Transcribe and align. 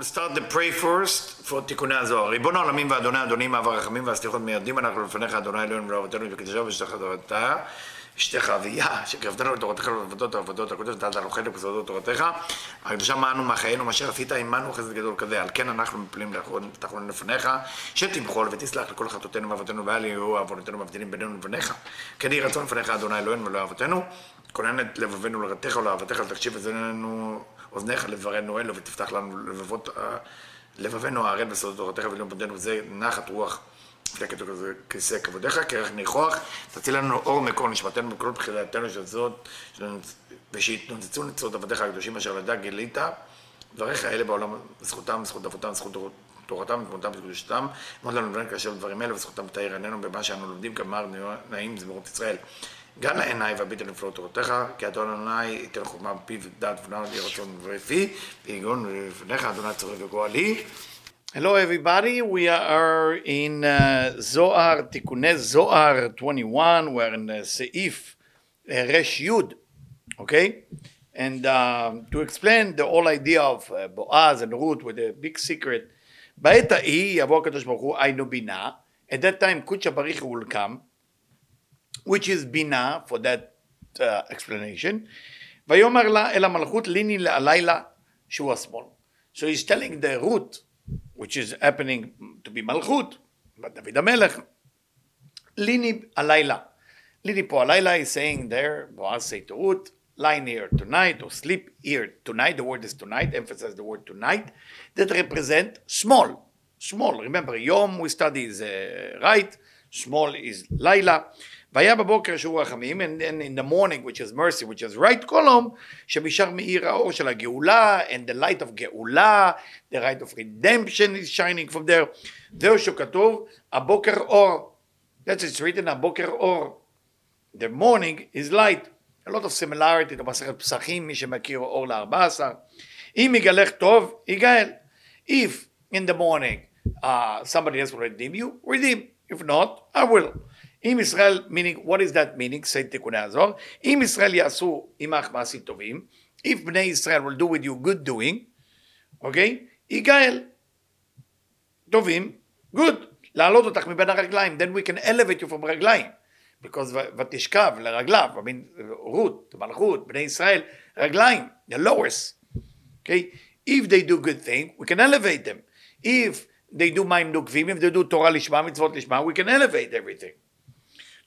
we'll 0.00 0.06
start 0.06 0.34
the 0.34 0.40
pray 0.40 0.70
first 0.70 1.46
for 1.48 1.60
תיקוני 1.66 1.94
הזוהר. 1.94 2.28
ריבון 2.28 2.56
העולמים 2.56 2.90
ואדוני 2.90 3.22
אדונים, 3.22 3.54
אב 3.54 3.68
הרחמים 3.68 4.06
והסליחות 4.06 4.40
מיידים 4.40 4.78
אנחנו 4.78 5.04
לפניך, 5.04 5.34
אדוני 5.34 5.62
אלוהינו 5.62 5.88
ולאבותינו 5.88 6.26
וקדשנו 6.32 6.66
ושתך 6.66 6.90
תורתה. 6.90 7.56
אשתך 8.18 8.50
אביה, 8.50 9.06
שקרבתנו 9.06 9.54
לתורתך 9.54 9.88
ולעבודות 9.88 10.34
העבודות 10.34 10.72
הקודש, 10.72 10.94
נתת 10.94 11.16
אנוכי 11.16 11.42
בסודות 11.42 11.86
תורתך, 11.86 12.24
הקדושה 12.84 13.16
מענו 13.16 13.44
מחיינו, 13.44 13.84
מה 13.84 13.92
שעשית 13.92 14.32
עמנו 14.32 14.72
חסד 14.72 14.92
גדול 14.92 15.14
כזה, 15.16 15.42
על 15.42 15.48
כן 15.54 15.68
אנחנו 15.68 15.98
מפלים 15.98 16.32
תחלון 16.78 17.08
לפניך, 17.08 17.48
שתמחול 17.94 18.48
ותסלח 18.50 18.90
לכל 18.90 19.08
חטאותינו 19.08 19.50
ואבותינו 19.50 19.86
ואל 19.86 20.04
יהיו 20.04 20.38
עוונותינו 20.38 20.78
מבדילים 20.78 21.10
בינינו 21.10 21.34
לבניך, 21.34 21.74
כן 22.18 22.32
יהי 22.32 22.40
רצון 22.40 22.64
לפניך 22.64 22.90
אדוני 22.90 23.18
אלוהינו 23.18 23.46
ולא 23.46 23.62
אבותינו, 23.62 24.04
כונן 24.52 24.80
את 24.80 24.98
לבבינו 24.98 25.42
לרתך 25.42 25.76
ולאהבתך, 25.76 26.20
תקשיב 26.20 26.56
אזנינו 26.56 27.44
אוזניך 27.72 28.08
לברנו 28.08 28.58
אלו 28.58 28.76
ותפתח 28.76 29.12
לנו 29.12 29.38
לבבות, 29.38 29.88
לבבינו 30.78 31.26
הערל 31.26 31.44
בסודות 31.44 31.76
תורתך 31.76 32.12
ולא 32.12 32.24
בדנו 32.24 32.54
וזה 32.54 32.80
נחת 32.90 33.30
רוח. 33.30 33.60
כיסא 34.88 35.18
כבודיך, 35.18 35.60
כרך 35.68 35.90
ניחוח, 35.90 36.36
תציל 36.74 36.96
לנו 36.96 37.16
אור 37.16 37.40
מקור 37.40 37.68
נשמתנו 37.68 38.10
בכל 38.10 38.30
בחילתנו 38.30 38.90
של 38.90 39.06
זאת, 39.06 39.48
ושיתנוצצו 40.52 41.22
נצרות 41.22 41.54
עבדיך 41.54 41.80
הקדושים 41.80 42.16
אשר 42.16 42.32
לדע 42.32 42.54
גילית, 42.54 42.98
דבריך 43.74 44.04
אלה 44.04 44.24
בעולם, 44.24 44.54
זכותם, 44.80 45.22
זכות 45.24 45.46
אבותם, 45.46 45.74
זכות 45.74 46.12
תורתם, 46.46 46.84
תמותם 46.88 47.10
וקדושתם, 47.10 47.66
אמרת 48.04 48.14
לנו 48.14 48.32
לבן 48.32 48.50
כאשר 48.50 48.74
דברים 48.74 49.02
אלה, 49.02 49.14
וזכותם 49.14 49.48
תאיר 49.48 49.72
עינינו 49.72 50.00
במה 50.00 50.22
שאנו 50.22 50.46
לומדים, 50.46 50.74
כמר 50.74 51.06
נעים 51.50 51.78
זמירות 51.78 52.06
ישראל. 52.06 52.36
גם 52.99 53.17
לעיניי 53.17 53.53
והביט 53.53 53.81
לפלאות 53.81 54.15
תורתך, 54.15 54.53
כי 54.77 54.87
אדון 54.87 55.09
אדוני 55.09 55.45
ייתן 55.45 55.83
חוכמה 55.83 56.13
בפיו 56.13 56.39
ודעת 56.43 56.81
ונאו 56.87 57.03
לי 57.03 57.19
רצון 57.19 57.57
ורפי, 57.61 58.13
ויגון 58.45 59.07
לפניך 59.07 59.45
אדוני 59.45 59.73
צורך 59.73 60.01
וגואלי. 60.01 60.63
Hello, 61.35 61.55
everybody. 61.55 62.21
We 62.21 62.47
are 62.47 63.15
in 63.25 63.65
uh, 63.65 64.21
Zohar, 64.21 64.83
Tikunez 64.83 65.39
Zohar 65.39 66.07
21. 66.07 66.93
We're 66.93 67.13
in 67.13 67.29
uh, 67.29 67.33
Seif 67.43 68.15
uh, 68.71 68.73
Resh 68.73 69.19
Yud. 69.19 69.53
Okay? 70.17 70.63
And 71.13 71.45
um, 71.45 72.07
to 72.11 72.21
explain 72.21 72.77
the 72.77 72.85
whole 72.85 73.09
idea 73.09 73.41
of 73.41 73.69
uh, 73.69 73.89
Boaz 73.89 74.43
and 74.43 74.53
Ruth 74.53 74.81
with 74.81 74.95
the 74.95 75.13
big 75.19 75.37
secret, 75.37 75.91
בעת 76.37 76.71
ההיא 76.71 77.21
יבוא 77.21 77.41
הקדוש 77.41 77.63
ברוך 77.63 77.81
הוא 77.81 77.97
היינו 77.97 78.29
בינה. 78.29 78.69
At 79.11 79.21
that 79.21 79.39
time, 79.39 79.61
Kucha 79.61 79.91
Barich 79.91 80.21
will 80.21 80.45
come, 80.45 80.81
which 82.05 82.29
is 82.29 82.45
בינה, 82.45 83.07
for 83.07 83.19
that 83.19 83.55
uh, 83.99 84.21
explanation. 84.29 85.07
ויאמר 85.67 86.07
לה 86.07 86.31
אל 86.31 86.45
המלכות 86.45 86.87
ליני 86.87 87.29
הלילה 87.29 87.81
שהוא 88.29 88.53
השמאל. 88.53 88.85
So 89.33 89.47
he's 89.47 89.63
telling 89.63 89.99
the 89.99 90.19
Ruth, 90.19 90.59
which 91.13 91.35
is 91.35 91.55
happening 91.61 92.13
to 92.43 92.51
be 92.51 92.61
Malchut, 92.61 93.17
but 93.57 93.75
David 93.75 93.95
HaMelech, 93.95 94.43
Lini 95.57 96.05
Alayla. 96.15 96.63
Lini 97.25 97.49
po 97.49 97.57
Alayla 97.57 97.99
is 97.99 98.11
saying 98.11 98.49
there, 98.49 98.89
Boaz 98.95 99.25
say 99.25 99.41
to 99.41 99.55
Ruth, 99.55 99.91
lie 100.15 100.39
here 100.39 100.69
tonight 100.69 101.21
or 101.21 101.31
sleep 101.31 101.71
here 101.81 102.13
tonight. 102.23 102.57
The 102.57 102.63
word 102.63 102.85
is 102.85 102.93
tonight, 102.93 103.35
emphasize 103.35 103.75
the 103.75 103.83
word 103.83 104.05
tonight, 104.05 104.51
that 104.95 105.11
represent 105.11 105.79
small. 105.87 106.51
Small. 106.77 107.21
Remember, 107.21 107.57
Yom 107.57 107.99
we 107.99 108.09
study 108.09 108.45
is 108.45 108.61
uh, 108.61 109.17
right, 109.21 109.57
small 109.89 110.33
is 110.35 110.67
Laila. 110.69 111.25
והיה 111.73 111.95
בבוקר 111.95 112.37
שהוא 112.37 112.61
רחמים, 112.61 113.01
and 113.01 113.21
then 113.21 113.41
in 113.41 113.55
the 113.55 113.63
morning, 113.63 114.03
which 114.03 114.21
is 114.21 114.33
mercy, 114.33 114.65
which 114.65 114.81
is 114.81 114.95
right 114.95 115.27
column, 115.27 115.69
שמשאר 116.07 116.49
מאיר 116.49 116.87
האור 116.87 117.11
של 117.11 117.27
הגאולה, 117.27 117.99
and 118.09 118.29
the 118.29 118.33
light 118.33 118.61
of 118.61 118.75
גאולה, 118.75 119.51
the 119.93 119.97
light 119.97 120.21
of 120.21 120.33
redemption 120.33 121.15
is 121.15 121.29
shining 121.29 121.67
from 121.67 121.85
there. 121.85 122.05
זהו 122.59 122.79
שכתוב, 122.79 123.47
הבוקר 123.73 124.17
אור. 124.17 124.75
That's 125.27 125.43
it's 125.43 125.59
written, 125.59 125.89
הבוקר 125.89 126.27
אור. 126.27 126.81
The 127.57 127.69
morning 127.69 128.19
is 128.33 128.51
light. 128.51 128.89
A 129.27 129.31
lot 129.31 129.43
of 129.43 129.51
similarity 129.51 130.15
במסכת 130.17 130.59
פסחים, 130.59 131.07
מי 131.07 131.15
שמכיר 131.15 131.59
אור 131.59 131.87
ל-14. 131.87 132.39
אם 133.17 133.33
יגלך 133.35 133.71
טוב, 133.71 134.15
יגאל. 134.27 134.69
If 135.29 135.67
in 135.95 136.05
the 136.05 136.13
morning 136.13 136.59
uh, 137.03 137.43
somebody 137.43 137.79
else 137.81 137.91
will 137.91 137.99
redeem 137.99 138.35
you, 138.35 138.59
redeem. 138.63 139.07
If 139.29 139.43
not, 139.43 139.85
I 139.93 140.03
will. 140.03 140.33
אם 140.84 140.98
ישראל, 141.00 141.42
meaning, 141.48 141.86
what 141.86 142.00
is 142.00 142.12
that 142.12 142.38
meaning? 142.38 142.64
say 142.64 142.90
תיקוני 142.90 143.18
הזוהר. 143.18 143.52
אם 143.84 144.00
ישראל 144.02 144.34
יעשו 144.34 144.88
עמך 144.98 145.28
מעשים 145.32 145.60
טובים, 145.60 146.06
if 146.46 146.64
בני 146.64 146.80
ישראל 146.80 147.22
will 147.22 147.40
do 147.40 147.44
with 147.44 147.64
you 147.64 147.86
good 147.86 148.08
doing, 148.08 148.36
אוקיי? 149.20 149.58
Okay? 149.60 149.94
יגאל. 149.94 150.44
טובים, 151.90 152.32
good. 152.76 152.96
להעלות 153.34 153.64
אותך 153.64 153.86
מבין 153.86 154.10
הרגליים, 154.10 154.58
then 154.58 154.76
we 154.76 154.90
can 154.90 154.98
elevate 154.98 155.42
you 155.42 155.48
from 155.48 155.64
רגליים. 155.64 156.06
because 156.62 156.94
ותשכב 157.18 157.72
לרגליו, 157.80 158.28
I 158.34 158.38
mean, 158.38 158.82
רות, 158.98 159.54
מלכות, 159.58 160.06
בני 160.06 160.20
ישראל, 160.20 160.62
רגליים, 160.96 161.42
the 161.70 161.78
lowest. 161.78 162.58
Okay? 163.02 163.32
If 163.66 163.88
they 163.88 164.02
do 164.02 164.18
good 164.18 164.40
thing, 164.42 164.74
we 164.78 164.86
can 164.86 165.00
elevate 165.00 165.44
them. 165.44 165.58
If 166.04 166.46
they 166.72 166.90
do 166.90 167.04
מים 167.04 167.32
נוקבים, 167.32 167.68
if 167.68 167.80
they 167.80 167.94
do 167.94 168.02
תורה 168.10 168.30
לשמה, 168.30 168.62
מצוות 168.62 168.96
לשמה, 168.96 169.20
we 169.20 169.34
can 169.34 169.48
elevate 169.48 169.92
everything. 169.92 170.49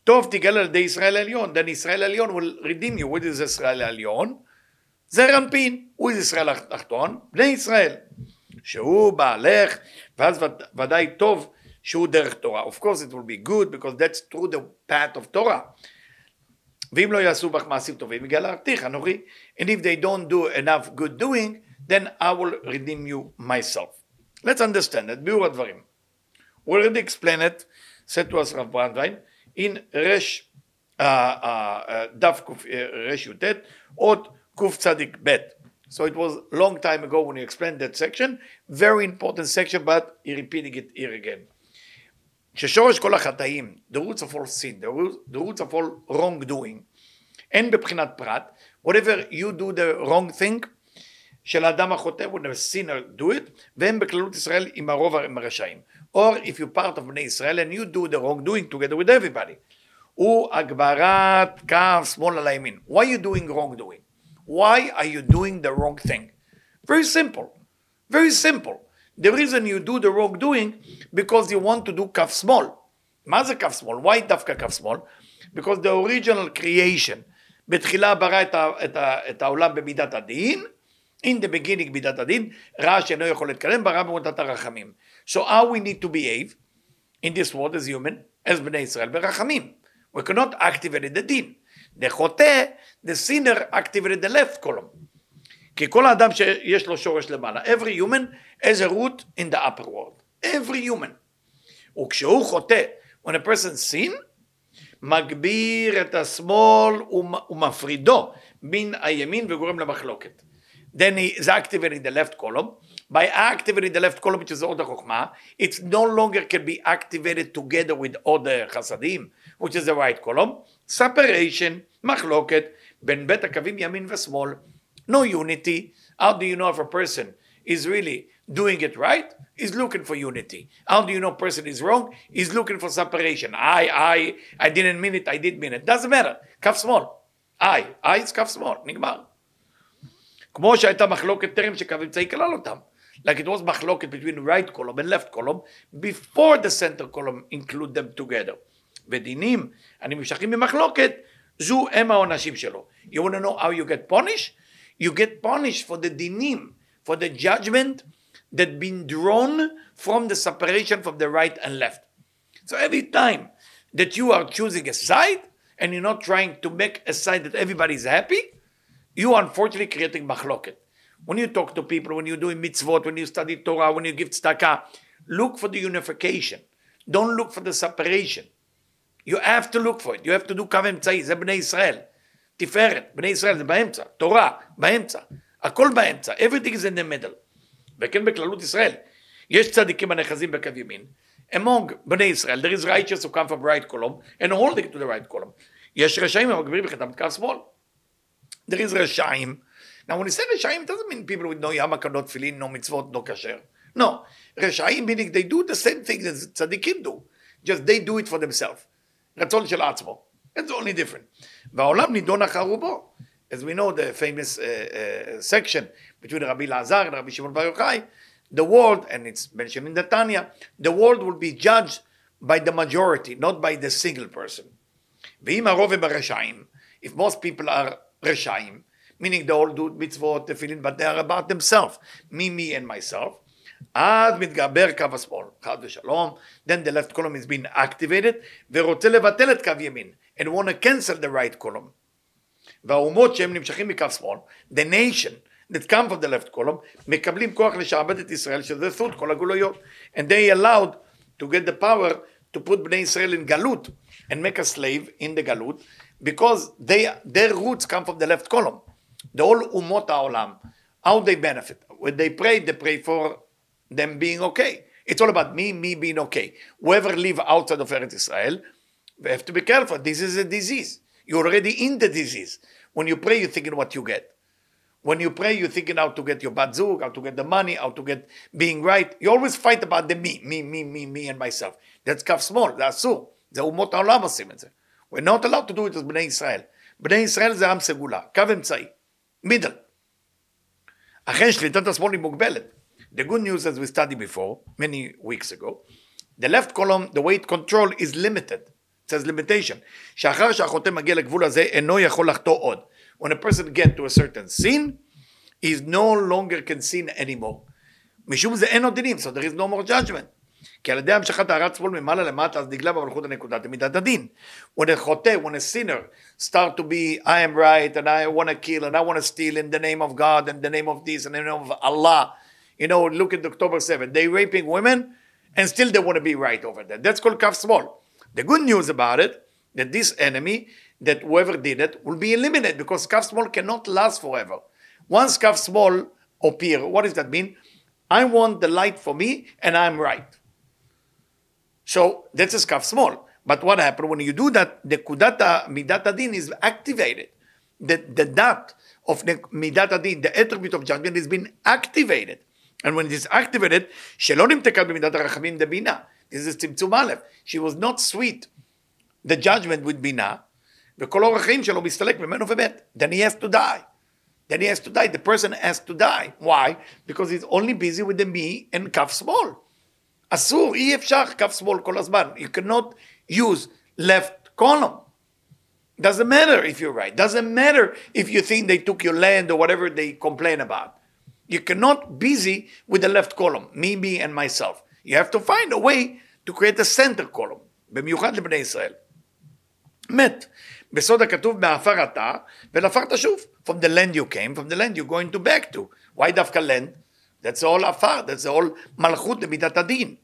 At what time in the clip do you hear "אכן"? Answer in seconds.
291.25-291.53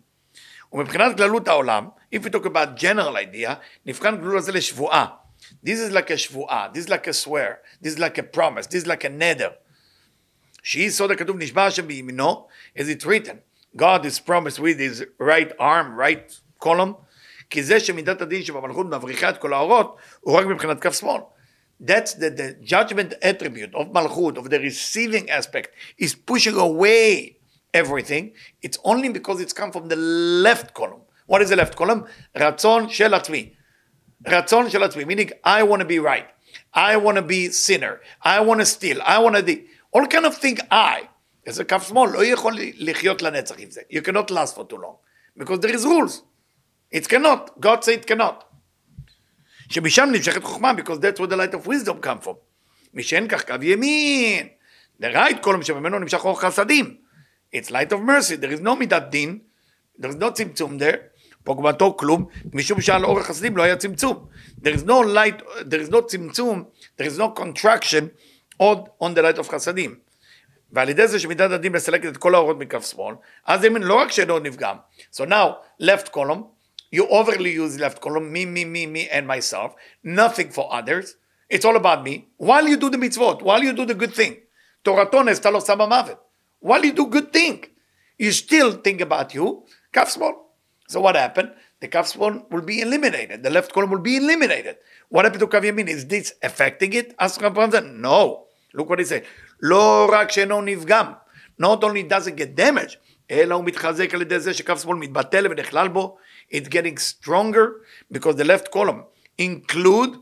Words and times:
ומבחינת 0.74 1.18
כללות 1.18 1.48
העולם, 1.48 1.88
if 2.16 2.20
we 2.20 2.30
talk 2.30 2.46
about 2.46 2.80
general 2.80 3.16
idea, 3.16 3.50
נבחן 3.86 4.18
גלול 4.18 4.38
הזה 4.38 4.52
לשבועה. 4.52 5.08
This 5.64 5.80
is 5.80 5.92
like 5.92 6.10
a 6.10 6.18
שבועה, 6.18 6.68
this 6.74 6.86
is 6.86 6.90
like 6.90 7.08
a 7.08 7.14
swear, 7.14 7.60
this 7.82 7.94
is 7.94 8.00
like 8.00 8.18
a 8.18 8.24
promise, 8.24 8.68
this 8.68 8.84
is 8.84 8.88
like 8.88 9.04
a 9.04 9.10
neder. 9.10 9.52
שהיא 10.64 10.90
סוד 10.90 11.12
הכתוב 11.12 11.38
נשבע 11.40 11.66
השם 11.66 11.88
בימינו, 11.88 12.48
as 12.78 12.82
it's 12.82 13.06
written. 13.06 13.38
God 13.78 14.06
is 14.06 14.20
promised 14.20 14.60
with 14.60 14.80
his 14.80 15.04
right 15.20 15.52
arm, 15.60 15.96
right 15.96 16.40
column, 16.64 16.94
כי 17.50 17.64
זה 17.64 17.80
שמידת 17.80 18.22
הדין 18.22 18.44
שבמלכות 18.44 18.86
מבריחה 18.86 19.30
את 19.30 19.38
כל 19.38 19.54
האורות, 19.54 19.98
הוא 20.20 20.38
רק 20.38 20.46
מבחינת 20.46 20.80
כף 20.82 21.00
שמאל. 21.00 21.22
that's 21.81 22.15
the, 22.15 22.31
the 22.31 22.57
judgment 22.63 23.15
attribute 23.23 23.75
of 23.75 23.89
Malchut, 23.89 24.37
of 24.39 24.51
the 24.51 24.61
receiving 24.61 25.29
aspect, 25.29 25.71
is 25.99 26.15
pushing 26.15 26.57
away 26.57 27.39
everything. 27.73 28.33
It's 28.63 28.79
only 28.85 29.09
because 29.09 29.41
it's 29.41 29.53
come 29.53 29.73
from 29.73 29.89
the 29.89 29.97
left 29.97 30.75
column. 30.75 31.01
What 31.27 31.43
is 31.43 31.51
the 31.51 31.57
left 31.57 31.77
column? 31.77 32.07
Ratzon 32.37 32.91
shel 32.91 33.11
atzmi. 33.11 33.53
Ratzon 34.25 34.71
shel 34.71 34.83
atzmi, 34.83 35.07
meaning 35.07 35.31
I 35.43 35.63
want 35.63 35.81
to 35.81 35.87
be 35.87 35.99
right. 35.99 36.27
I 36.73 36.97
want 36.97 37.17
to 37.17 37.23
be 37.23 37.49
sinner. 37.49 38.01
I 38.23 38.41
want 38.41 38.61
to 38.61 38.67
steal. 38.67 39.01
I 39.05 39.19
want 39.19 39.37
to 39.37 39.43
do 39.43 39.63
all 39.93 40.07
kind 40.07 40.27
of 40.27 40.37
thing 40.37 40.59
I. 40.71 41.09
איזה 41.47 41.65
כף 41.65 41.89
שמאל 41.89 42.11
לא 42.11 42.25
יכול 42.25 42.55
לחיות 42.59 43.23
לנצח 43.23 43.55
עם 43.59 43.71
זה. 43.71 43.81
You 43.93 44.01
cannot 44.01 44.31
last 44.31 44.55
for 44.55 44.65
too 44.65 44.79
long. 44.79 44.97
Because 45.37 45.61
there 45.61 45.75
is 45.75 45.85
rules. 45.85 46.23
It 46.91 47.09
cannot. 47.09 47.61
God 47.61 47.85
say 47.85 47.95
it 47.95 48.07
cannot. 48.07 48.45
שמשם 49.70 50.10
נמשכת 50.12 50.44
חוכמה, 50.44 50.72
because 50.78 51.00
that's 51.00 51.20
where 51.20 51.28
the 51.28 51.36
light 51.36 51.54
of 51.54 51.68
wisdom 51.68 52.06
come 52.06 52.26
from. 52.26 52.36
מי 52.94 53.04
שאין 53.04 53.28
כך 53.28 53.46
קו 53.46 53.54
ימין. 53.62 54.48
The 55.02 55.06
right 55.06 55.46
column 55.46 55.64
שממנו 55.64 56.00
נמשך 56.00 56.26
אור 56.26 56.42
חסדים. 56.42 56.96
It's 57.56 57.70
light 57.70 57.92
of 57.92 58.00
mercy. 58.00 58.36
There 58.42 58.60
is 58.60 58.64
no 58.64 58.76
מידת 58.80 59.04
דין. 59.10 59.40
There 60.02 60.10
is 60.10 60.16
no 60.16 60.32
צמצום 60.34 60.78
there. 60.80 60.98
פוגמתו 61.44 61.98
כלום, 61.98 62.26
משום 62.54 62.82
שעל 62.82 63.06
אור 63.06 63.20
החסדים 63.20 63.58
לא 63.58 63.64
היה 63.64 63.76
צמצום. 63.76 64.28
There 64.62 64.76
is 64.78 64.84
no 64.86 65.04
light, 65.16 65.42
there 65.70 65.90
is 65.90 65.92
no 65.92 66.02
צמצום, 66.08 66.64
there 66.98 67.06
is 67.06 67.18
no 67.18 67.40
contraction 67.40 68.04
עוד 68.58 68.80
on 69.04 69.08
the 69.18 69.22
light 69.22 69.40
of 69.40 69.52
חסדים. 69.52 69.96
ועל 70.72 70.90
ידי 70.90 71.08
זה 71.08 71.20
שמידת 71.20 71.52
הדין 71.52 71.72
מסלקת 71.72 72.06
את 72.06 72.18
כל 72.18 72.36
האורות 72.36 72.58
מכף 72.60 72.86
שמאל, 72.86 73.16
אז 73.46 73.62
זה 73.62 73.70
לא 73.70 73.94
רק 73.94 74.12
שאינו 74.12 74.40
נפגם. 74.40 74.76
So 75.16 75.20
now, 75.20 75.48
left 75.84 76.12
column, 76.14 76.44
you 76.92 77.08
overly 77.08 77.54
use 77.54 77.80
left 77.80 78.02
column, 78.02 78.32
me, 78.32 78.46
me, 78.46 78.66
me, 78.66 78.86
me, 78.86 79.08
and 79.10 79.28
myself, 79.28 79.76
nothing 80.04 80.50
for 80.50 80.74
others. 80.74 81.16
It's 81.50 81.66
all 81.66 81.76
about 81.76 82.04
me. 82.04 82.28
While 82.38 82.68
you 82.68 82.78
do 82.78 82.90
the 82.90 82.98
mitzvot, 82.98 83.42
while 83.42 83.64
you 83.64 83.74
do 83.74 83.86
the 83.86 83.96
good 83.96 84.14
thing. 84.14 84.38
While 86.60 86.86
you 86.86 86.94
do 86.94 87.08
good 87.08 87.34
thing, 87.34 87.66
you 88.18 88.32
still 88.32 88.74
think 88.74 89.02
about 89.02 89.34
you, 89.34 89.66
כף 89.94 90.10
שמאל. 90.10 90.34
So 90.90 91.02
what 91.02 91.16
happened? 91.16 91.52
The 91.82 91.88
kaf 91.88 92.08
small 92.08 92.46
will 92.52 92.62
be 92.62 92.82
eliminated. 92.82 93.44
The 93.44 93.50
left 93.50 93.72
column 93.74 93.92
will 93.92 94.00
be 94.00 94.18
eliminated. 94.18 94.78
What 95.10 95.24
happened 95.26 95.42
to 95.42 95.48
kav 95.48 95.64
yamin? 95.64 95.88
Is 95.88 96.08
this 96.08 96.34
affecting 96.42 96.94
it? 96.94 97.16
No. 97.94 98.48
Look 98.74 98.90
what 98.90 99.00
he 99.00 99.06
said. 99.06 99.24
לא 99.62 100.10
רק 100.12 100.32
שאינו 100.32 100.62
נפגם. 100.62 101.14
Not 101.62 101.84
only 101.84 102.04
doesn't 102.04 102.36
get 102.36 102.56
damaged, 102.56 102.98
אלא 103.32 103.56
הוא 103.56 103.66
מתחזק 103.66 104.14
על 104.14 104.22
ידי 104.22 104.40
זה 104.40 104.54
שכף 104.54 104.82
שמאל 104.82 104.98
מתבטל 104.98 105.48
ונכלל 105.50 105.88
בו. 105.88 106.18
It's 106.51 106.69
getting 106.69 106.99
stronger 106.99 107.83
because 108.11 108.37
the 108.37 108.45
left 108.45 108.71
column 108.71 109.05
include 109.39 110.17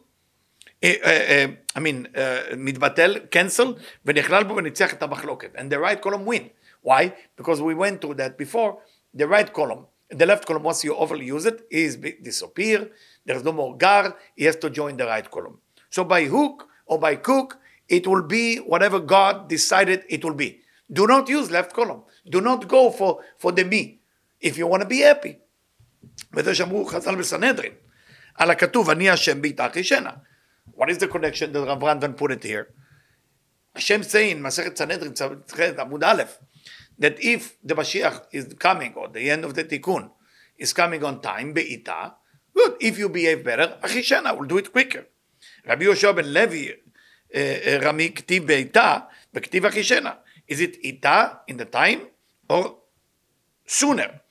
uh, 0.85 0.89
uh, 0.89 1.49
I 1.77 1.81
mean, 1.81 2.09
uh, 2.15 2.57
מתבטל, 2.57 3.17
cancel, 3.31 3.81
ונכלל 4.05 4.45
בו 4.45 4.57
וניצח 4.57 4.93
את 4.93 5.03
המחלוקת. 5.03 5.57
And 5.57 5.71
the 5.71 5.79
right 5.79 6.03
column 6.03 6.25
win. 6.27 6.51
Why? 6.83 7.13
Because 7.37 7.63
we 7.63 7.75
went 7.75 8.01
through 8.01 8.15
that 8.15 8.37
before. 8.37 8.79
The 9.15 9.29
right 9.29 9.53
column 9.53 9.87
the 10.13 10.27
left 10.27 10.47
column, 10.47 10.63
once 10.63 10.85
you 10.85 10.95
overly 10.95 11.27
use 11.27 11.47
it, 11.47 11.67
is 11.71 11.97
disappear. 11.97 12.91
There's 13.25 13.45
no 13.45 13.53
more 13.53 13.77
gar. 13.77 14.17
He 14.37 14.45
has 14.45 14.57
to 14.57 14.71
join 14.71 14.97
the 14.97 15.07
right 15.07 15.29
column. 15.31 15.59
So 15.91 16.05
by 16.05 16.25
hook 16.25 16.69
or 16.87 16.99
by 16.99 17.17
cook, 17.17 17.59
it 17.89 18.07
will 18.07 18.23
be 18.23 18.59
whatever 18.59 19.01
God 19.01 19.49
decided 19.49 20.05
it 20.09 20.25
will 20.25 20.35
be. 20.35 20.61
Do 20.91 21.07
not 21.07 21.29
use 21.29 21.51
left 21.51 21.73
column. 21.73 22.03
Do 22.29 22.41
not 22.41 22.69
go 22.69 22.91
for, 22.91 23.21
for 23.39 23.53
the 23.53 23.65
me, 23.65 24.01
if 24.41 24.59
you 24.59 24.67
want 24.67 24.83
to 24.83 24.89
be 24.89 25.01
happy. 25.01 25.39
וזה 26.34 26.56
שאמרו 26.56 26.86
חז"ל 26.86 27.16
בסנהדרין, 27.16 27.74
על 28.36 28.52
הכתוב, 28.52 28.90
אני 28.90 29.10
השם 29.10 29.42
בעיטה 29.42 29.70
חישנה. 29.70 30.12
What 30.76 30.90
is 30.90 30.98
the 30.98 31.08
connection 31.08 31.54
that 31.54 31.66
Rav 31.66 31.80
Brandwein 31.80 32.18
put 32.18 32.32
it 32.32 32.44
here? 32.44 32.68
Hashem 33.76 34.04
saying, 34.04 34.38
מסכת 34.42 34.78
סנהדרין, 34.78 35.14
עמוד 35.80 36.04
א', 36.04 36.24
that 37.00 37.20
if 37.20 37.58
the 37.64 37.76
Mashiach 37.76 38.26
is 38.34 38.54
coming, 38.60 38.94
or 38.96 39.08
the 39.08 39.30
end 39.30 39.46
of 39.46 39.54
the 39.56 39.64
תיקון, 39.64 40.10
is 40.60 40.74
coming 40.74 41.04
on 41.04 41.22
time, 41.22 41.54
בעיטה, 41.54 42.08
good, 42.58 42.74
if 42.80 42.98
you 42.98 43.10
behave 43.10 43.44
better, 43.44 43.78
החישנה, 43.84 44.32
will 44.34 44.48
do 44.48 44.58
it 44.58 44.72
quicker. 44.74 45.04
רבי 45.68 45.84
יהושע 45.84 46.12
בן 46.12 46.26
לוי, 46.26 46.72
רמי, 47.82 48.14
כתיב 48.16 48.48
בעיטה, 48.48 48.98
וכתיב 49.34 49.66
החישנה. 49.66 50.12
Is 50.52 50.56
it 50.56 50.76
איתה 50.84 51.26
in 51.52 51.56
the 51.58 51.76
time, 51.76 52.00
or 52.50 52.76
sooner? 53.68 54.22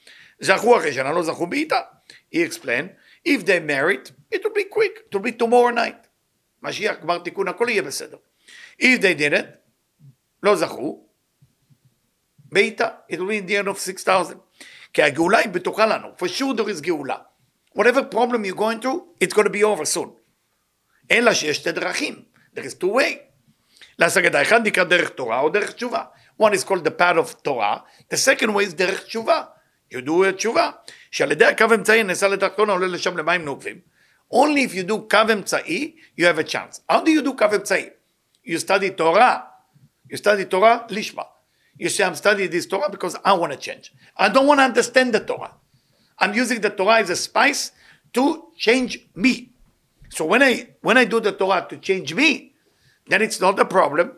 Zachu 0.41 0.75
achishena, 0.75 1.13
lo 1.13 1.23
zachu 1.23 1.47
be'ita. 1.49 1.85
He 2.29 2.41
explained, 2.41 2.91
if 3.23 3.45
they 3.45 3.59
married, 3.59 4.11
it 4.31 4.43
will 4.43 4.53
be 4.53 4.65
quick. 4.65 5.05
It 5.07 5.13
will 5.13 5.21
be 5.21 5.31
tomorrow 5.31 5.71
night. 5.71 6.07
משיח 6.63 6.95
גמר 7.01 7.17
תיקון, 7.17 7.47
הכל 7.47 7.69
יהיה 7.69 7.81
בסדר. 7.81 8.17
If 8.81 9.01
they 9.01 9.15
didn't, 9.15 9.47
לא 10.43 10.55
זכו, 10.55 11.05
בעיטה. 12.45 12.89
It 13.11 13.15
will 13.15 13.27
be 13.27 13.37
in 13.37 13.47
the 13.47 13.57
end 13.57 13.67
of 13.67 13.79
6,000. 13.79 14.37
כי 14.93 15.03
הגאולה 15.03 15.37
היא 15.37 15.49
בטוחה 15.49 15.85
לנו. 15.85 16.07
For 16.17 16.27
sure 16.27 16.53
there 16.55 16.69
is 16.69 16.81
גאולה. 16.81 17.17
Whatever 17.77 18.03
problem 18.03 18.43
you're 18.45 18.59
going 18.59 18.81
through, 18.81 19.23
it's 19.23 19.33
going 19.33 19.47
to 19.47 19.53
be 19.53 19.63
over 19.63 19.85
soon. 19.85 20.09
אלא 21.11 21.33
שיש 21.33 21.57
שתי 21.57 21.71
דרכים. 21.71 22.23
There 22.55 22.63
is 22.63 22.73
two 22.73 22.91
way. 22.93 23.31
להשגת 23.99 24.35
האחד 24.35 24.67
נקרא 24.67 24.83
דרך 24.83 25.09
תורה 25.09 25.39
או 25.39 25.49
דרך 25.49 25.71
תשובה. 25.71 26.03
One 26.41 26.53
is 26.53 26.63
called 26.63 26.83
the 26.83 27.01
path 27.01 27.17
of 27.17 27.41
תורה, 27.41 27.77
the 28.13 28.17
second 28.17 28.49
way 28.49 28.71
is 28.71 28.75
דרך 28.75 29.03
תשובה. 29.03 29.43
You 29.93 30.01
do 30.07 30.31
תשובה. 30.31 30.71
שעל 31.11 31.31
ידי 31.31 31.45
הקו 31.45 31.65
אמצעי 31.75 32.03
נעשה 32.03 32.27
לתחתון 32.27 32.69
עולה 32.69 32.87
לשם 32.87 33.17
למים 33.17 33.45
נוקבים. 33.45 33.79
Only 34.33 34.67
if 34.67 34.73
you 34.73 34.89
do 34.89 34.93
קו 35.09 35.33
אמצעי, 35.33 35.95
you 36.19 36.23
have 36.23 36.39
a 36.39 36.51
chance. 36.51 36.79
How 36.91 37.03
do 37.03 37.09
you 37.09 37.25
do 37.25 37.37
קו 37.37 37.45
אמצעי? 37.55 37.89
You 38.45 38.59
study 38.65 38.89
תורה. 38.95 39.39
You 40.13 40.17
study 40.17 40.45
תורה 40.49 40.77
לשמה. 40.89 41.23
You 41.79 41.89
say, 41.89 42.03
I'm 42.03 42.15
studying 42.15 42.51
this 42.51 42.67
Torah 42.67 42.89
because 42.89 43.15
I 43.25 43.33
want 43.33 43.53
to 43.53 43.57
change. 43.57 43.91
I 44.15 44.29
don't 44.29 44.45
want 44.45 44.59
to 44.59 44.65
understand 44.65 45.13
the 45.13 45.19
Torah. 45.19 45.53
I'm 46.19 46.33
using 46.35 46.61
the 46.61 46.69
Torah 46.69 46.99
as 46.99 47.09
a 47.09 47.15
spice 47.15 47.71
to 48.13 48.49
change 48.55 48.99
me. 49.15 49.49
So 50.09 50.25
when 50.25 50.43
I 50.43 50.67
when 50.81 50.97
I 50.97 51.05
do 51.05 51.19
the 51.19 51.31
Torah 51.31 51.65
to 51.69 51.77
change 51.77 52.13
me, 52.13 52.53
then 53.07 53.21
it's 53.21 53.39
not 53.39 53.57
a 53.59 53.65
problem 53.65 54.11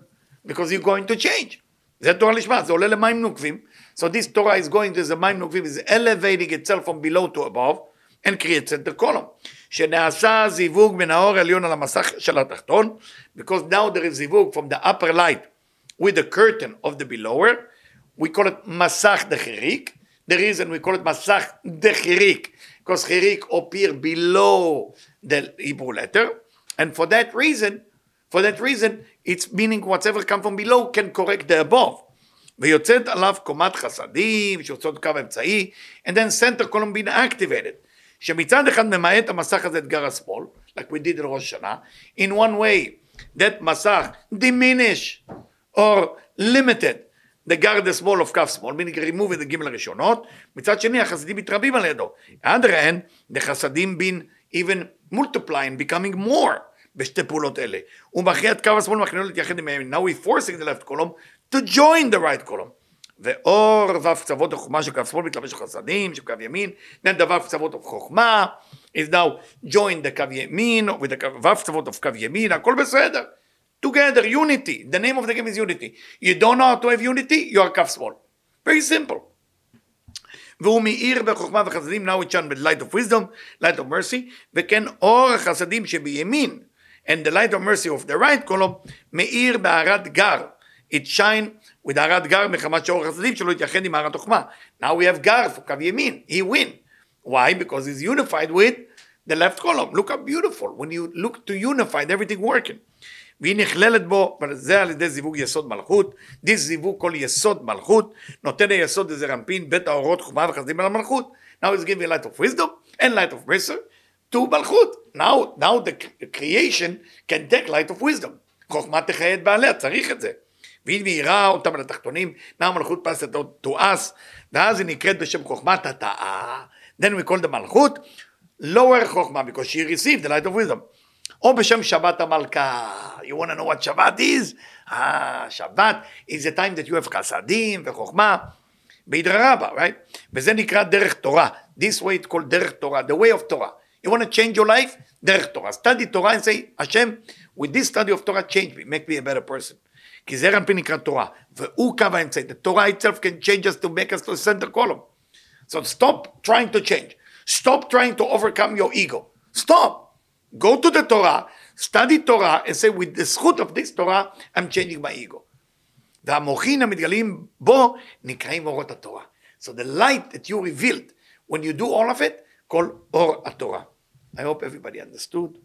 because 0.45 0.71
you're 0.71 0.81
going 0.81 1.05
to 1.05 1.15
change. 1.15 1.63
זה 2.00 2.14
תורה 2.14 2.32
לשמה, 2.32 2.62
זה 2.62 2.72
עולה 2.72 2.86
למים 2.86 3.20
נוקבים. 3.20 3.58
So 4.00 4.08
this 4.08 4.26
Torah 4.26 4.56
is 4.56 4.68
going 4.68 4.94
to 4.94 5.02
the 5.02 5.16
מים 5.16 5.38
נוקבים, 5.38 5.64
is 5.64 5.80
elevating 5.86 6.50
itself 6.52 6.84
from 6.84 7.00
below 7.00 7.26
to 7.28 7.42
above, 7.42 7.80
and 8.24 8.38
creates 8.38 8.70
the 8.70 8.92
column. 8.92 9.24
שנעשה 9.70 10.46
זיווג 10.48 10.96
מן 10.96 11.10
האור 11.10 11.36
העליון 11.36 11.64
על 11.64 11.72
המסך 11.72 12.12
של 12.18 12.38
התחתון, 12.38 12.96
because 13.38 13.62
now 13.70 13.90
there 13.94 14.04
is 14.04 14.08
זיווג 14.08 14.54
from 14.54 14.68
the 14.68 14.88
upper 14.88 15.12
light 15.12 15.42
with 15.98 16.14
the 16.14 16.24
curtain 16.24 16.74
of 16.84 16.98
the 16.98 17.04
belower. 17.04 17.68
We 18.16 18.28
call 18.28 18.46
it 18.48 18.64
de 18.66 19.36
Chirik. 19.36 19.90
The 20.26 20.36
reason 20.36 20.70
we 20.70 20.78
call 20.78 20.94
it 20.94 21.04
de 21.04 21.92
Chirik, 21.94 22.48
because 22.78 23.04
Chirik 23.04 23.42
appear 23.50 23.92
below 23.92 24.94
the 25.22 25.54
Hebrew 25.58 25.92
letter. 25.92 26.30
And 26.78 26.94
for 26.94 27.06
that 27.06 27.34
reason, 27.34 27.82
for 28.30 28.42
that 28.42 28.60
reason, 28.60 29.04
it's 29.28 29.52
meaning 29.52 29.82
whatever 29.92 30.20
come 30.30 30.42
from 30.44 30.56
below 30.56 30.80
can 30.96 31.10
correct 31.10 31.46
the 31.48 31.60
above. 31.60 31.94
ויוצאת 32.58 33.08
עליו 33.08 33.34
קומת 33.44 33.76
חסדים, 33.76 34.62
שיוצאות 34.62 35.02
קו 35.02 35.10
אמצעי, 35.20 35.70
and 36.08 36.12
then 36.12 36.30
center 36.30 36.64
column 36.64 36.92
being 36.92 37.08
activated. 37.08 37.88
שמצד 38.20 38.68
אחד 38.68 38.86
ממעט 38.86 39.28
המסך 39.28 39.64
הזה 39.64 39.78
את 39.78 39.86
גר 39.86 40.06
השמאל, 40.06 40.44
like 40.78 40.92
we 40.92 40.98
did 40.98 41.20
ראש 41.20 41.42
השנה, 41.42 41.76
in 42.18 42.30
one 42.30 42.58
way, 42.58 42.90
that 43.38 43.60
מסך 43.60 44.06
diminish 44.34 45.32
or 45.76 46.08
limited 46.40 46.96
the 47.50 47.56
guard 47.56 47.84
the 47.84 48.02
small 48.02 48.20
of 48.20 48.32
כף 48.32 48.50
שמאל, 48.60 48.74
meaning 48.74 48.96
removing 48.96 49.40
the 49.40 49.44
גימל 49.44 49.66
הראשונות, 49.66 50.26
מצד 50.56 50.80
שני 50.80 51.00
החסדים 51.00 51.36
מתרבים 51.36 51.74
על 51.74 51.84
ידו. 51.84 52.12
other 52.44 52.70
hand, 52.70 53.34
the 53.36 53.40
חסדים 53.40 53.98
been 53.98 54.56
even 54.56 54.86
multiplying, 55.14 55.76
becoming 55.78 56.16
more 56.16 56.67
בשתי 56.96 57.24
פעולות 57.24 57.58
אלה. 57.58 57.78
הוא 58.10 58.24
מכריע 58.24 58.52
את 58.52 58.64
קו 58.64 58.78
השמאל 58.78 58.98
ומכריע 58.98 59.22
להתייחד 59.22 59.58
עם 59.58 59.68
הימין. 59.68 59.94
Now 59.94 59.98
we 59.98 60.26
forcing 60.26 60.60
the 60.60 60.64
left 60.64 60.88
column 60.88 61.12
to 61.54 61.58
join 61.62 62.10
the 62.10 62.18
right 62.18 62.50
column. 62.50 62.78
ואור 63.20 63.90
ו' 64.02 64.14
קצוות 64.14 64.52
החוכמה 64.52 64.82
של 64.82 64.90
קו 64.90 65.06
שמאל 65.06 65.24
מתלבש 65.24 65.54
חסדים, 65.54 66.14
של 66.14 66.22
קו 66.22 66.32
ימין, 66.40 66.70
ו' 67.04 67.40
קצוות 67.44 67.74
of 67.74 67.82
חוכמה 67.82 68.46
is 68.96 69.10
now 69.10 69.38
join 69.66 70.02
the 70.04 70.16
קו 70.16 70.32
ימין, 70.32 70.88
with 70.88 71.10
the 71.10 71.26
ו' 71.42 71.54
קצוות 71.54 71.88
of 71.88 72.00
קו 72.02 72.08
ימין, 72.14 72.52
הכל 72.52 72.74
בסדר. 72.78 73.24
Together, 73.86 74.24
unity. 74.24 74.84
The 74.90 74.98
name 74.98 75.18
of 75.18 75.26
the 75.26 75.34
game 75.34 75.46
is 75.46 75.56
unity. 75.56 75.94
You 76.20 76.34
don't 76.34 76.58
know 76.58 76.64
how 76.64 76.76
to 76.82 76.88
have 76.88 77.00
unity, 77.00 77.48
you 77.52 77.60
are 77.60 77.70
כף 77.70 77.88
small. 77.98 78.12
Very 78.66 78.80
simple. 78.80 79.18
והוא 80.60 80.82
מאיר 80.82 81.22
בחוכמה 81.22 81.62
וחסדים, 81.66 82.08
now 82.08 82.22
it 82.22 82.32
shine 82.32 82.48
with 82.48 82.58
light 82.58 82.82
of 82.82 82.94
wisdom, 82.94 83.26
light 83.64 83.78
of 83.78 83.86
mercy, 83.88 84.30
וכן 84.54 84.82
אור 85.02 85.30
החסדים 85.30 85.86
שבימין, 85.86 86.58
and 87.07 87.25
the 87.25 87.31
light 87.31 87.53
of 87.53 87.61
mercy 87.61 87.89
of 87.89 88.07
the 88.07 88.17
right 88.17 88.45
column, 88.45 88.89
מאיר 89.13 89.57
בהערת 89.57 90.07
גר. 90.07 90.41
It 90.93 91.07
shine 91.07 91.49
with 91.87 91.99
הערת 91.99 92.27
גר 92.27 92.47
מחמת 92.47 92.85
שאור 92.85 93.05
החסדים 93.05 93.35
שלו 93.35 93.51
יתייחד 93.51 93.85
עם 93.85 93.95
הערת 93.95 94.15
חוכמה. 94.15 94.41
Now 94.83 94.85
we 94.85 95.15
have 95.15 95.19
גר 95.21 95.47
for 95.55 95.61
קו 95.61 95.73
ימין, 95.81 96.21
he 96.29 96.41
win. 96.41 96.69
Why? 97.23 97.53
Because 97.53 97.85
he's 97.85 98.01
unified 98.01 98.51
with 98.51 98.75
the 99.27 99.35
left 99.35 99.59
column. 99.59 99.91
Look 99.93 100.09
how 100.09 100.17
beautiful. 100.17 100.69
When 100.75 100.91
you 100.91 101.11
look 101.15 101.45
to 101.47 101.53
unify, 101.53 102.03
everything 102.09 102.41
working. 102.41 102.79
והיא 103.41 103.55
נכללת 103.55 104.07
בו, 104.07 104.39
וזה 104.41 104.81
על 104.81 104.91
ידי 104.91 105.09
זיווג 105.09 105.37
יסוד 105.37 105.69
מלכות, 105.69 106.15
דיס 106.43 106.61
זיווג 106.61 106.95
כל 107.01 107.11
יסוד 107.15 107.65
מלכות, 107.65 108.13
נותן 108.43 108.71
היסוד 108.71 109.11
איזה 109.11 109.25
רמפין, 109.25 109.69
בית 109.69 109.87
האורות, 109.87 110.21
חומה 110.21 110.47
וחסדים 110.49 110.79
על 110.79 110.85
המלכות. 110.85 111.31
Now 111.63 111.67
he's 111.67 111.85
giving 111.85 112.09
light 112.09 112.25
of 112.25 112.39
wisdom 112.39 112.69
and 113.01 113.15
light 113.15 113.33
of 113.33 113.47
mercy 113.47 113.73
to 114.34 114.38
מלכות. 114.50 114.96
Now, 115.14 115.54
now 115.58 115.80
the 115.80 115.92
creation 116.36 117.00
can 117.28 117.48
take 117.48 117.68
light 117.68 117.90
of 117.90 118.00
wisdom. 118.02 118.30
חוכמה 118.72 119.02
תחיה 119.02 119.34
את 119.34 119.42
בעליה, 119.42 119.74
צריך 119.74 120.10
את 120.10 120.20
זה. 120.20 120.30
והיא 120.86 121.02
מאירה 121.02 121.48
אותם 121.48 121.74
על 121.74 121.80
התחתונים, 121.80 122.32
now 122.62 122.66
מלכות 122.70 123.00
פסת 123.04 123.28
to 123.66 123.70
us, 123.70 124.12
ואז 124.52 124.80
היא 124.80 124.86
נקראת 124.86 125.18
בשם 125.18 125.44
חוכמת 125.44 125.86
התאה. 125.86 126.64
Then 127.02 127.06
we 127.06 127.30
call 127.30 127.42
the 127.42 127.48
מלכות 127.48 127.98
lower 128.62 129.06
חוכמה, 129.06 129.42
because 129.42 129.66
she 129.66 129.84
received 129.84 130.24
the 130.24 130.28
light 130.28 130.46
of 130.46 130.50
wisdom. 130.50 130.78
או 131.42 131.54
בשם 131.54 131.82
שבת 131.82 132.20
המלכה. 132.20 132.94
You 133.22 133.34
want 133.36 133.50
to 133.50 133.60
know 133.60 133.74
what 133.74 133.80
שבת 133.80 134.18
is? 134.18 134.54
אה, 134.92 135.46
שבת 135.50 135.96
is 136.30 136.44
a 136.44 136.56
time 136.58 136.78
that 136.78 136.88
you 136.88 136.92
have 136.92 137.14
חסדים 137.14 137.82
וחוכמה. 137.84 138.36
בהדרה 139.06 139.52
רבה, 139.52 139.68
right? 139.68 140.18
וזה 140.32 140.52
נקרא 140.52 140.82
דרך 140.82 141.14
תורה. 141.14 141.48
This 141.80 142.02
way 142.02 142.22
it's 142.22 142.26
called 142.26 142.44
דרך 142.48 142.70
תורה, 142.70 143.00
the 143.00 143.14
way 143.14 143.38
of 143.38 143.42
תורה. 143.48 143.68
You 144.07 144.11
want 144.11 144.23
to 144.23 144.29
change 144.29 144.57
your 144.57 144.67
life? 144.67 144.97
דרך 145.23 145.45
תורה. 145.45 145.71
study 145.71 146.05
תורה 146.11 146.35
and 146.35 146.43
say, 146.43 146.73
השם, 146.79 147.09
with 147.57 147.73
this 147.73 147.87
study 147.87 148.11
of 148.11 148.23
תורה 148.23 148.41
change 148.49 148.75
me, 148.75 148.83
make 148.83 149.07
me 149.07 149.17
a 149.17 149.21
better 149.21 149.41
person. 149.41 149.75
כי 150.25 150.37
זה 150.37 150.49
רמפי 150.49 150.73
נקרא 150.73 150.97
תורה, 150.97 151.25
והוא 151.51 151.97
קו 151.97 152.05
האמצעי. 152.13 152.43
The 152.43 152.53
תורה 152.53 152.87
itself 152.89 153.21
can 153.21 153.41
change 153.41 153.65
us 153.65 153.85
to 153.85 153.89
make 153.89 154.13
us 154.13 154.21
to 154.21 154.31
a 154.31 154.37
center 154.37 154.67
column. 154.67 154.99
So 155.67 155.81
stop 155.83 156.43
trying 156.43 156.69
to 156.69 156.81
change. 156.81 157.15
Stop 157.45 157.89
trying 157.89 158.15
to 158.15 158.25
overcome 158.25 158.75
your 158.77 158.93
ego. 158.93 159.27
Stop. 159.53 160.17
Go 160.57 160.79
to 160.79 160.91
the 160.91 161.03
Torah, 161.03 161.47
study 161.75 162.19
Torah, 162.19 162.63
and 162.67 162.75
say, 162.75 162.89
with 162.89 163.15
the 163.15 163.23
זכות 163.23 163.59
of 163.59 163.73
this 163.73 163.91
Torah, 163.91 164.31
I'm 164.55 164.69
changing 164.69 165.01
my 165.01 165.13
ego. 165.13 165.43
והמוחין 166.23 166.81
המתגלים 166.81 167.47
בו 167.59 167.95
נקראים 168.23 168.67
אורות 168.67 168.91
התורה. 168.91 169.23
So 169.59 169.71
the 169.73 169.83
light 169.83 170.31
that 170.31 170.49
you 170.49 170.61
revealed, 170.61 171.11
when 171.47 171.63
you 171.63 171.73
do 171.73 171.87
all 171.87 172.09
of 172.09 172.21
it, 172.21 172.45
called 172.69 172.91
אור 173.13 173.43
התורה. 173.45 173.83
I 174.38 174.42
hope 174.42 174.62
everybody 174.62 175.00
understood. 175.00 175.58